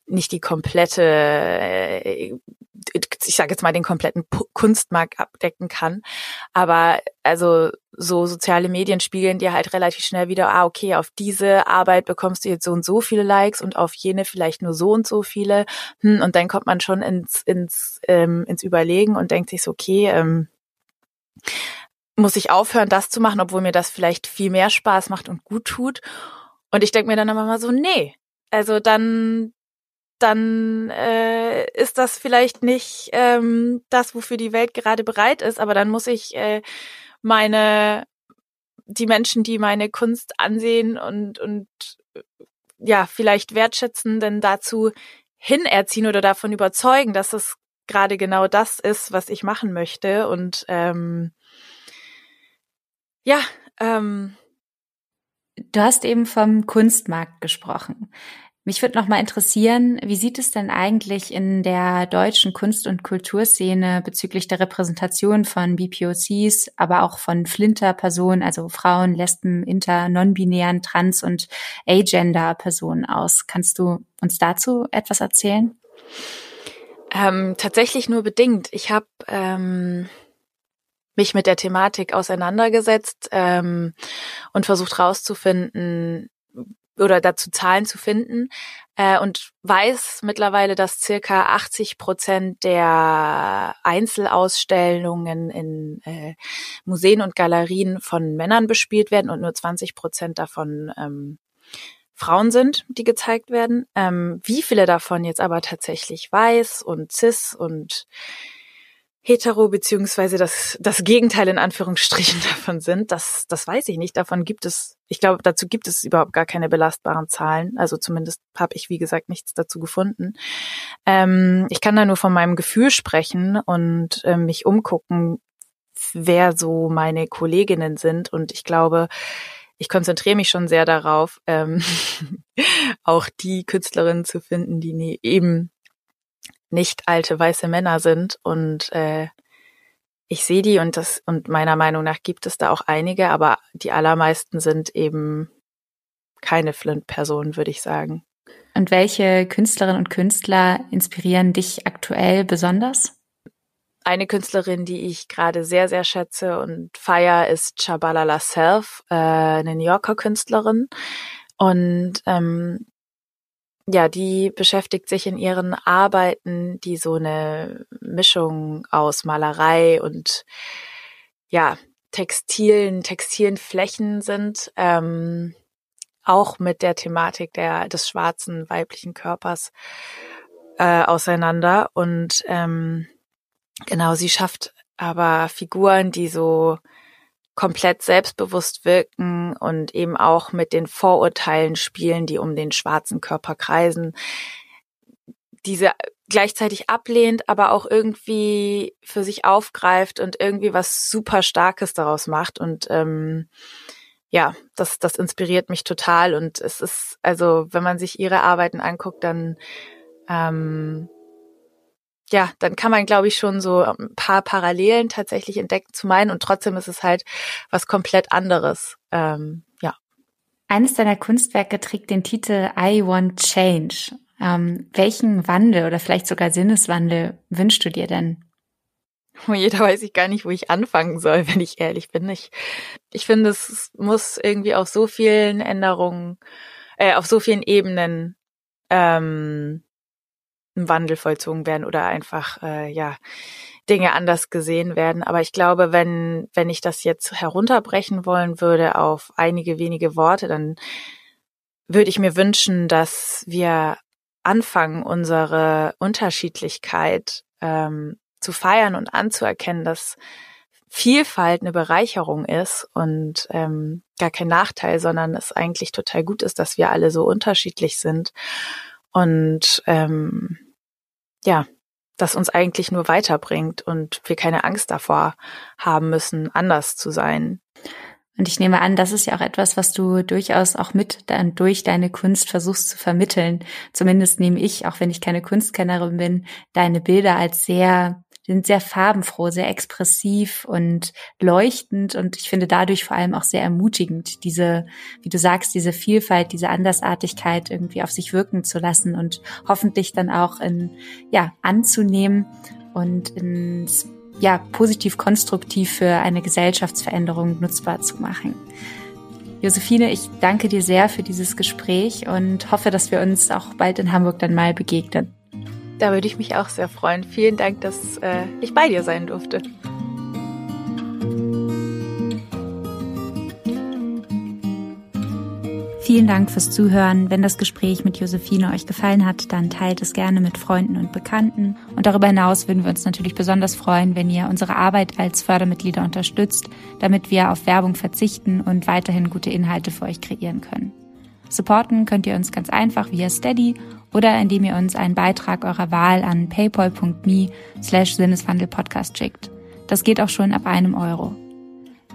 nicht 0.07 0.33
die 0.33 0.41
komplette, 0.41 1.03
äh, 1.03 2.35
ich 3.27 3.37
sage 3.37 3.51
jetzt 3.51 3.63
mal 3.63 3.73
den 3.73 3.83
kompletten 3.83 4.25
Kunstmarkt 4.53 5.19
abdecken 5.19 5.69
kann. 5.69 6.03
Aber 6.53 7.01
also 7.23 7.71
so 7.93 8.27
soziale 8.27 8.69
Medien 8.69 9.01
spiegeln 9.01 9.39
dir 9.39 9.53
halt 9.53 9.73
relativ 9.73 10.05
schnell 10.05 10.29
wieder, 10.29 10.51
ah, 10.51 10.65
okay, 10.65 10.95
auf 10.97 11.11
diese 11.19 11.67
Arbeit 11.67 12.07
bekommst 12.07 12.45
du 12.45 12.49
jetzt 12.49 12.65
so 12.65 12.73
und 12.73 12.85
so 12.85 13.01
viele 13.01 13.23
Likes 13.23 13.63
und 13.63 13.77
auf 13.77 13.95
jene 13.95 14.25
vielleicht 14.25 14.63
nur 14.63 14.75
so 14.75 14.91
und 14.93 15.07
so 15.07 15.23
viele. 15.23 15.65
Hm, 16.01 16.21
und 16.23 16.35
dann 16.37 16.49
kommt 16.49 16.67
man 16.67 16.81
schon 16.81 17.03
ins, 17.03 17.43
ins, 17.43 18.01
ähm, 18.09 18.45
ins 18.47 18.63
Überlegen 18.63 19.17
und 19.17 19.31
denkt 19.31 19.51
sich 19.51 19.63
so, 19.63 19.71
okay, 19.71 20.11
ähm, 20.11 20.49
muss 22.17 22.37
ich 22.37 22.51
aufhören, 22.51 22.89
das 22.89 23.11
zu 23.11 23.21
machen, 23.21 23.41
obwohl 23.41 23.61
mir 23.61 23.73
das 23.73 23.91
vielleicht 23.91 24.27
viel 24.27 24.51
mehr 24.51 24.71
Spaß 24.71 25.09
macht 25.09 25.29
und 25.29 25.45
gut 25.45 25.65
tut. 25.65 26.01
Und 26.71 26.85
ich 26.85 26.93
denke 26.93 27.09
mir 27.09 27.17
dann 27.17 27.29
immer 27.29 27.45
mal 27.45 27.61
so, 27.61 27.71
nee, 27.71 28.15
also 28.51 28.79
dann 28.81 29.54
dann 30.25 30.89
äh, 30.89 31.71
ist 31.79 31.99
das 31.99 32.19
vielleicht 32.19 32.63
nicht 32.63 33.11
ähm, 33.13 33.83
das, 33.91 34.15
wofür 34.15 34.39
die 34.39 34.53
Welt 34.53 34.73
gerade 34.73 35.05
bereit 35.05 35.43
ist, 35.43 35.61
aber 35.61 35.75
dann 35.75 35.91
muss 35.91 36.07
ich 36.07 36.35
äh, 36.35 36.63
meine 37.21 38.05
die 38.87 39.07
Menschen, 39.07 39.43
die 39.43 39.59
meine 39.59 39.91
Kunst 39.91 40.33
ansehen 40.39 40.97
und 40.97 41.39
und 41.39 41.69
äh, 42.15 42.23
ja 42.79 43.07
vielleicht 43.07 43.55
wertschätzen, 43.55 44.19
denn 44.19 44.41
dazu 44.41 44.93
hinerziehen 45.37 46.07
oder 46.07 46.23
davon 46.23 46.53
überzeugen, 46.53 47.13
dass 47.13 47.35
es 47.35 47.57
gerade 47.87 48.17
genau 48.17 48.49
das 48.49 48.79
ist, 48.79 49.13
was 49.13 49.29
ich 49.29 49.43
machen 49.43 49.75
möchte 49.75 50.29
und 50.29 50.65
ähm, 50.69 51.33
ja. 53.25 53.41
Ähm, 53.79 54.37
Du 55.57 55.81
hast 55.81 56.05
eben 56.05 56.27
vom 56.27 56.67
Kunstmarkt 56.67 57.41
gesprochen. 57.41 58.11
Mich 58.67 58.81
würde 58.81 58.99
noch 58.99 59.09
mal 59.09 59.21
interessieren, 59.21 60.01
wie 60.03 60.17
sieht 60.17 60.39
es 60.39 60.51
denn 60.51 60.71
eigentlich 60.71 61.35
in 61.35 61.63
der 61.63 62.07
deutschen 62.07 62.55
Kunst- 62.55 62.87
und 62.87 63.03
Kulturszene 63.03 64.01
bezüglich 64.03 64.49
der 64.49 64.59
Repräsentation 64.59 65.45
von 65.45 65.77
BPOCs, 65.77 66.71
aber 66.77 67.03
auch 67.03 67.19
von 67.19 67.45
Flinter-Personen, 67.45 68.43
also 68.43 68.71
Frauen, 68.71 69.15
Lesben, 69.15 69.65
Inter, 69.65 70.09
non-binären, 70.09 70.81
Trans- 70.81 71.23
und 71.23 71.49
Agender-Personen 71.87 73.05
aus? 73.05 73.47
Kannst 73.47 73.79
du 73.79 73.99
uns 74.23 74.39
dazu 74.39 74.87
etwas 74.93 75.21
erzählen? 75.21 75.79
Ähm, 77.13 77.57
tatsächlich 77.59 78.09
nur 78.09 78.23
bedingt. 78.23 78.69
Ich 78.73 78.91
habe 78.91 79.07
ähm, 79.29 80.09
mich 81.17 81.35
mit 81.35 81.47
der 81.47 81.57
Thematik 81.57 82.15
auseinandergesetzt 82.15 83.29
ähm, 83.31 83.93
und 84.55 84.65
versucht 84.65 84.97
herauszufinden, 84.97 86.31
oder 86.99 87.21
dazu 87.21 87.51
Zahlen 87.51 87.87
zu 87.87 87.99
finden 87.99 88.49
äh, 88.97 89.19
und 89.19 89.51
weiß 89.63 90.21
mittlerweile, 90.23 90.75
dass 90.75 91.01
circa 91.01 91.47
80 91.55 91.99
Prozent 91.99 92.63
der 92.65 93.75
Einzelausstellungen 93.83 95.51
in 95.51 96.01
äh, 96.05 96.35
Museen 96.85 97.21
und 97.21 97.35
Galerien 97.35 98.01
von 98.01 98.37
Männern 98.37 98.67
bespielt 98.67 99.11
werden 99.11 99.31
und 99.31 99.41
nur 99.41 99.55
20 99.55 99.95
Prozent 99.95 100.39
davon 100.39 100.93
ähm, 100.97 101.39
Frauen 102.15 102.53
sind, 102.53 102.87
die 102.89 103.05
gezeigt 103.05 103.51
werden. 103.51 103.87
Ähm, 103.97 104.41
wie 104.45 104.63
viele 104.63 104.87
davon 104.87 105.25
jetzt 105.25 105.41
aber 105.41 105.61
tatsächlich 105.61 106.31
weiß 106.31 106.83
und 106.83 107.11
cis 107.11 107.55
und 107.55 108.07
hetero 109.27 109.71
beziehungsweise 109.71 110.37
das, 110.37 110.77
das 110.81 111.03
Gegenteil 111.03 111.49
in 111.49 111.59
Anführungsstrichen 111.59 112.41
davon 112.51 112.81
sind, 112.81 113.11
das, 113.11 113.47
das 113.49 113.67
weiß 113.67 113.89
ich 113.89 113.97
nicht. 113.97 114.17
Davon 114.17 114.45
gibt 114.45 114.67
es, 114.67 114.97
ich 115.09 115.19
glaube, 115.19 115.43
dazu 115.43 115.67
gibt 115.67 115.89
es 115.89 116.05
überhaupt 116.05 116.35
gar 116.35 116.45
keine 116.45 116.69
belastbaren 116.69 117.29
Zahlen. 117.29 117.73
Also 117.79 117.97
zumindest 117.97 118.41
habe 118.57 118.77
ich, 118.77 118.91
wie 118.91 118.99
gesagt, 118.99 119.31
nichts 119.31 119.55
dazu 119.55 119.81
gefunden. 119.81 120.35
Ähm, 121.07 121.67
ich 121.71 121.81
kann 121.81 121.97
da 121.97 122.05
nur 122.05 122.19
von 122.19 122.35
meinem 122.35 122.55
Gefühl 122.55 122.91
sprechen 122.91 123.59
und 123.65 124.23
äh, 124.25 124.37
mich 124.37 124.67
umgucken, 124.67 125.41
wer 126.13 126.55
so 126.55 126.91
meine 126.91 127.27
Kolleginnen 127.27 127.97
sind. 127.97 128.31
Und 128.31 128.53
ich 128.53 128.63
glaube, 128.63 129.09
ich 129.79 129.89
konzentriere 129.89 130.37
mich 130.37 130.51
schon 130.51 130.69
sehr 130.69 130.85
darauf, 130.85 131.41
ähm, 131.47 131.83
auch 133.05 133.29
die 133.41 133.65
Künstlerinnen 133.65 134.27
zu 134.27 134.41
finden, 134.41 134.81
die 134.81 135.19
eben 135.23 135.71
nicht 136.71 137.03
alte 137.07 137.39
weiße 137.39 137.69
Männer 137.69 138.01
sind 138.01 138.39
und 138.43 138.91
äh, 138.93 139.29
ich 140.29 140.45
sehe 140.45 140.63
die 140.63 140.79
und 140.79 140.97
das 140.97 141.23
und 141.27 141.49
meiner 141.49 141.77
Meinung 141.77 142.03
nach 142.03 142.19
gibt 142.23 142.47
es 142.47 142.59
da 142.59 142.71
auch 142.71 142.81
einige, 142.87 143.31
aber 143.31 143.59
die 143.73 143.93
allermeisten 143.93 144.61
sind 144.61 144.95
eben 144.95 145.51
keine 146.41 146.73
Flint-Personen, 146.73 147.57
würde 147.57 147.71
ich 147.71 147.83
sagen. 147.83 148.25
Und 148.75 148.91
welche 148.91 149.47
Künstlerinnen 149.47 149.99
und 149.99 150.11
Künstler 150.11 150.81
inspirieren 150.91 151.53
dich 151.53 151.87
aktuell 151.87 152.45
besonders? 152.45 153.17
Eine 154.05 154.27
Künstlerin, 154.27 154.85
die 154.85 155.07
ich 155.07 155.29
gerade 155.29 155.65
sehr, 155.65 155.89
sehr 155.89 156.05
schätze 156.05 156.59
und 156.59 156.91
feier, 156.99 157.49
ist 157.49 157.79
Chabalala 157.79 158.39
Self, 158.39 159.03
äh, 159.09 159.15
eine 159.15 159.77
New 159.77 159.85
Yorker 159.85 160.15
Künstlerin. 160.15 160.89
Und 161.57 162.21
ähm, 162.27 162.87
ja, 163.87 164.09
die 164.09 164.51
beschäftigt 164.51 165.09
sich 165.09 165.27
in 165.27 165.37
ihren 165.37 165.75
Arbeiten, 165.75 166.81
die 166.81 166.97
so 166.97 167.15
eine 167.15 167.87
Mischung 168.01 168.87
aus 168.91 169.25
Malerei 169.25 170.01
und 170.01 170.45
ja, 171.49 171.77
textilen, 172.11 173.03
textilen 173.03 173.57
Flächen 173.57 174.23
sind, 174.23 174.73
ähm, 174.77 175.55
auch 176.23 176.59
mit 176.59 176.81
der 176.81 176.95
Thematik 176.95 177.53
der, 177.53 177.89
des 177.89 178.09
schwarzen 178.09 178.69
weiblichen 178.71 179.13
Körpers 179.13 179.73
äh, 180.79 181.03
auseinander. 181.03 181.91
Und 181.93 182.43
ähm, 182.47 183.07
genau, 183.87 184.15
sie 184.15 184.31
schafft 184.31 184.75
aber 184.97 185.49
Figuren, 185.49 186.11
die 186.11 186.29
so 186.29 186.79
komplett 187.55 188.03
selbstbewusst 188.03 188.85
wirken 188.85 189.57
und 189.57 189.95
eben 189.95 190.17
auch 190.17 190.53
mit 190.53 190.73
den 190.73 190.87
Vorurteilen 190.87 191.77
spielen, 191.77 192.27
die 192.27 192.39
um 192.39 192.57
den 192.57 192.73
schwarzen 192.73 193.21
Körper 193.21 193.55
kreisen. 193.55 194.15
Diese 195.65 195.93
gleichzeitig 196.29 196.89
ablehnt, 196.91 197.49
aber 197.49 197.73
auch 197.73 197.87
irgendwie 197.89 198.97
für 199.03 199.25
sich 199.25 199.45
aufgreift 199.45 200.21
und 200.21 200.37
irgendwie 200.41 200.73
was 200.73 201.09
super 201.11 201.43
Starkes 201.43 201.95
daraus 201.95 202.27
macht. 202.27 202.59
Und 202.59 202.87
ähm, 202.91 203.49
ja, 204.31 204.57
das, 204.75 204.99
das 204.99 205.17
inspiriert 205.17 205.69
mich 205.69 205.85
total. 205.85 206.35
Und 206.35 206.61
es 206.61 206.81
ist, 206.81 207.19
also, 207.23 207.67
wenn 207.71 207.83
man 207.83 207.99
sich 207.99 208.19
ihre 208.19 208.43
Arbeiten 208.43 208.81
anguckt, 208.81 209.23
dann 209.23 209.57
ähm, 210.29 211.09
ja, 212.31 212.51
dann 212.59 212.77
kann 212.77 212.91
man, 212.91 213.07
glaube 213.07 213.29
ich, 213.29 213.37
schon 213.37 213.61
so 213.61 213.83
ein 213.83 214.15
paar 214.17 214.43
Parallelen 214.43 215.09
tatsächlich 215.09 215.59
entdecken 215.59 215.93
zu 215.93 216.07
meinen 216.07 216.31
und 216.31 216.43
trotzdem 216.43 216.77
ist 216.77 216.89
es 216.89 217.03
halt 217.03 217.25
was 217.71 217.87
komplett 217.87 218.33
anderes. 218.33 218.97
Ähm, 219.13 219.65
ja. 219.83 219.95
Eines 220.69 220.95
deiner 220.95 221.17
Kunstwerke 221.17 221.81
trägt 221.81 222.11
den 222.11 222.25
Titel 222.25 222.71
I 222.79 223.07
Want 223.07 223.41
Change. 223.41 224.17
Ähm, 224.41 224.91
welchen 224.95 225.47
Wandel 225.47 225.87
oder 225.87 226.01
vielleicht 226.01 226.27
sogar 226.27 226.51
Sinneswandel 226.51 227.39
wünschst 227.51 227.85
du 227.85 227.91
dir 227.91 228.07
denn? 228.07 228.45
Oh, 229.49 229.53
jeder 229.53 229.81
weiß 229.81 230.03
ich 230.03 230.13
gar 230.13 230.29
nicht, 230.29 230.45
wo 230.45 230.51
ich 230.51 230.71
anfangen 230.71 231.21
soll, 231.21 231.47
wenn 231.49 231.61
ich 231.61 231.81
ehrlich 231.81 232.09
bin. 232.09 232.29
Ich, 232.29 232.51
ich 233.13 233.27
finde, 233.27 233.51
es 233.51 233.91
muss 233.97 234.39
irgendwie 234.43 234.75
auf 234.75 234.89
so 234.89 235.07
vielen 235.07 235.61
Änderungen, 235.61 236.39
äh, 236.97 237.15
auf 237.15 237.27
so 237.27 237.41
vielen 237.41 237.63
Ebenen 237.63 238.37
ähm, 238.91 239.84
ein 240.77 240.89
Wandel 240.89 241.17
vollzogen 241.17 241.67
werden 241.67 241.85
oder 241.85 242.05
einfach 242.07 242.63
äh, 242.63 242.91
ja 242.91 243.17
Dinge 243.89 244.13
anders 244.13 244.51
gesehen 244.51 244.97
werden. 244.97 245.23
Aber 245.23 245.41
ich 245.41 245.53
glaube, 245.53 245.93
wenn 245.93 246.49
wenn 246.55 246.71
ich 246.71 246.81
das 246.81 247.05
jetzt 247.05 247.33
herunterbrechen 247.33 248.27
wollen 248.27 248.61
würde 248.61 248.97
auf 248.97 249.33
einige 249.37 249.79
wenige 249.79 250.17
Worte, 250.17 250.49
dann 250.49 250.77
würde 251.89 252.09
ich 252.09 252.19
mir 252.19 252.37
wünschen, 252.37 252.89
dass 252.89 253.45
wir 253.47 253.99
anfangen, 254.43 255.03
unsere 255.03 255.95
Unterschiedlichkeit 255.99 257.45
ähm, 257.61 258.19
zu 258.41 258.53
feiern 258.53 258.95
und 258.95 259.15
anzuerkennen, 259.15 259.85
dass 259.85 260.17
Vielfalt 260.89 261.63
eine 261.63 261.73
Bereicherung 261.73 262.45
ist 262.45 262.89
und 262.93 263.49
ähm, 263.51 264.05
gar 264.19 264.31
kein 264.31 264.47
Nachteil, 264.47 265.01
sondern 265.01 265.35
es 265.35 265.51
eigentlich 265.51 265.91
total 265.91 266.23
gut 266.23 266.43
ist, 266.43 266.59
dass 266.61 266.79
wir 266.79 266.91
alle 266.91 267.11
so 267.11 267.25
unterschiedlich 267.25 267.99
sind 267.99 268.33
und 269.11 269.83
ähm, 269.87 270.59
ja, 271.45 271.67
das 272.17 272.37
uns 272.37 272.49
eigentlich 272.49 272.93
nur 272.93 273.09
weiterbringt 273.09 273.83
und 273.83 274.21
wir 274.25 274.37
keine 274.37 274.65
Angst 274.65 274.91
davor 274.91 275.35
haben 275.79 276.11
müssen, 276.11 276.55
anders 276.55 276.97
zu 276.97 277.11
sein. 277.11 277.61
Und 278.37 278.49
ich 278.49 278.59
nehme 278.59 278.81
an, 278.81 278.97
das 278.97 279.13
ist 279.13 279.27
ja 279.27 279.37
auch 279.37 279.41
etwas, 279.41 279.77
was 279.77 279.93
du 279.93 280.23
durchaus 280.25 280.75
auch 280.75 280.93
mit 280.93 281.31
dann 281.31 281.55
durch 281.55 281.85
deine 281.85 282.11
Kunst 282.11 282.51
versuchst 282.51 282.89
zu 282.89 282.99
vermitteln. 282.99 283.65
Zumindest 283.93 284.41
nehme 284.41 284.59
ich, 284.59 284.87
auch 284.87 284.99
wenn 284.99 285.11
ich 285.11 285.21
keine 285.21 285.41
Kunstkennerin 285.41 286.17
bin, 286.17 286.47
deine 286.73 287.01
Bilder 287.01 287.37
als 287.37 287.65
sehr 287.65 288.24
sind 288.47 288.67
sehr 288.67 288.81
farbenfroh, 288.81 289.51
sehr 289.51 289.69
expressiv 289.69 290.65
und 290.67 291.13
leuchtend 291.41 292.15
und 292.15 292.37
ich 292.37 292.49
finde 292.49 292.67
dadurch 292.67 293.05
vor 293.05 293.17
allem 293.17 293.35
auch 293.35 293.43
sehr 293.43 293.63
ermutigend, 293.63 294.45
diese, 294.45 294.87
wie 295.23 295.31
du 295.31 295.39
sagst, 295.39 295.75
diese 295.75 295.93
Vielfalt, 295.93 296.53
diese 296.53 296.69
Andersartigkeit 296.69 297.71
irgendwie 297.71 298.03
auf 298.03 298.11
sich 298.11 298.33
wirken 298.33 298.63
zu 298.63 298.79
lassen 298.79 299.15
und 299.15 299.41
hoffentlich 299.67 300.13
dann 300.13 300.29
auch 300.29 300.61
in, 300.61 300.91
ja, 301.31 301.53
anzunehmen 301.63 302.47
und 302.93 303.31
ins, 303.31 304.09
ja, 304.41 304.59
positiv 304.73 305.17
konstruktiv 305.17 305.91
für 305.91 306.17
eine 306.17 306.43
Gesellschaftsveränderung 306.43 307.61
nutzbar 307.61 308.03
zu 308.03 308.21
machen. 308.21 308.55
Josephine, 309.63 310.13
ich 310.13 310.29
danke 310.41 310.69
dir 310.69 310.83
sehr 310.83 311.09
für 311.09 311.23
dieses 311.23 311.57
Gespräch 311.57 312.29
und 312.29 312.71
hoffe, 312.71 312.91
dass 312.91 313.11
wir 313.11 313.23
uns 313.23 313.51
auch 313.51 313.73
bald 313.75 313.99
in 313.99 314.13
Hamburg 314.13 314.39
dann 314.39 314.53
mal 314.53 314.75
begegnen. 314.75 315.33
Da 315.99 316.13
würde 316.13 316.27
ich 316.27 316.39
mich 316.39 316.57
auch 316.57 316.69
sehr 316.69 316.89
freuen. 316.89 317.25
Vielen 317.25 317.57
Dank, 317.57 317.81
dass 317.81 318.19
äh, 318.19 318.45
ich 318.61 318.75
bei 318.75 318.89
dir 318.89 319.03
sein 319.03 319.27
durfte. 319.27 319.63
Vielen 326.05 326.27
Dank 326.27 326.51
fürs 326.51 326.71
Zuhören. 326.71 327.31
Wenn 327.31 327.41
das 327.41 327.57
Gespräch 327.57 328.05
mit 328.05 328.19
Josephine 328.19 328.73
euch 328.73 328.85
gefallen 328.85 329.25
hat, 329.25 329.51
dann 329.53 329.71
teilt 329.71 330.03
es 330.03 330.13
gerne 330.13 330.41
mit 330.43 330.59
Freunden 330.59 330.97
und 330.99 331.13
Bekannten. 331.13 331.77
Und 331.97 332.05
darüber 332.05 332.27
hinaus 332.27 332.69
würden 332.69 332.85
wir 332.85 332.91
uns 332.91 333.07
natürlich 333.07 333.35
besonders 333.35 333.75
freuen, 333.75 334.15
wenn 334.15 334.29
ihr 334.29 334.49
unsere 334.51 334.77
Arbeit 334.77 335.19
als 335.19 335.41
Fördermitglieder 335.41 336.05
unterstützt, 336.05 336.69
damit 337.01 337.31
wir 337.31 337.51
auf 337.51 337.67
Werbung 337.67 337.95
verzichten 337.95 338.61
und 338.61 338.87
weiterhin 338.87 339.31
gute 339.31 339.49
Inhalte 339.49 339.91
für 339.91 340.05
euch 340.05 340.21
kreieren 340.21 340.61
können. 340.61 340.93
Supporten 341.57 342.05
könnt 342.05 342.27
ihr 342.27 342.35
uns 342.35 342.53
ganz 342.53 342.71
einfach 342.71 343.11
via 343.11 343.31
Steady 343.31 343.75
oder 344.13 344.41
indem 344.41 344.65
ihr 344.65 344.77
uns 344.77 344.97
einen 344.97 345.15
Beitrag 345.15 345.65
eurer 345.65 345.91
Wahl 345.91 346.23
an 346.23 346.49
paypal.me 346.49 347.51
slash 347.83 348.15
sinneswandelpodcast 348.15 349.19
schickt. 349.19 349.51
Das 349.87 350.05
geht 350.05 350.21
auch 350.21 350.29
schon 350.29 350.53
ab 350.53 350.67
einem 350.67 350.95
Euro. 350.95 351.35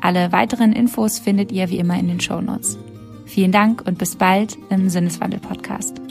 Alle 0.02 0.32
weiteren 0.32 0.74
Infos 0.74 1.20
findet 1.20 1.52
ihr 1.52 1.70
wie 1.70 1.78
immer 1.78 2.00
in 2.00 2.08
den 2.08 2.22
Show 2.22 2.42
Notes. 2.42 2.78
Vielen 3.26 3.52
Dank 3.52 3.84
und 3.86 3.98
bis 3.98 4.16
bald 4.16 4.58
im 4.70 4.90
Sinneswandel 4.90 5.40
Podcast. 5.40 6.02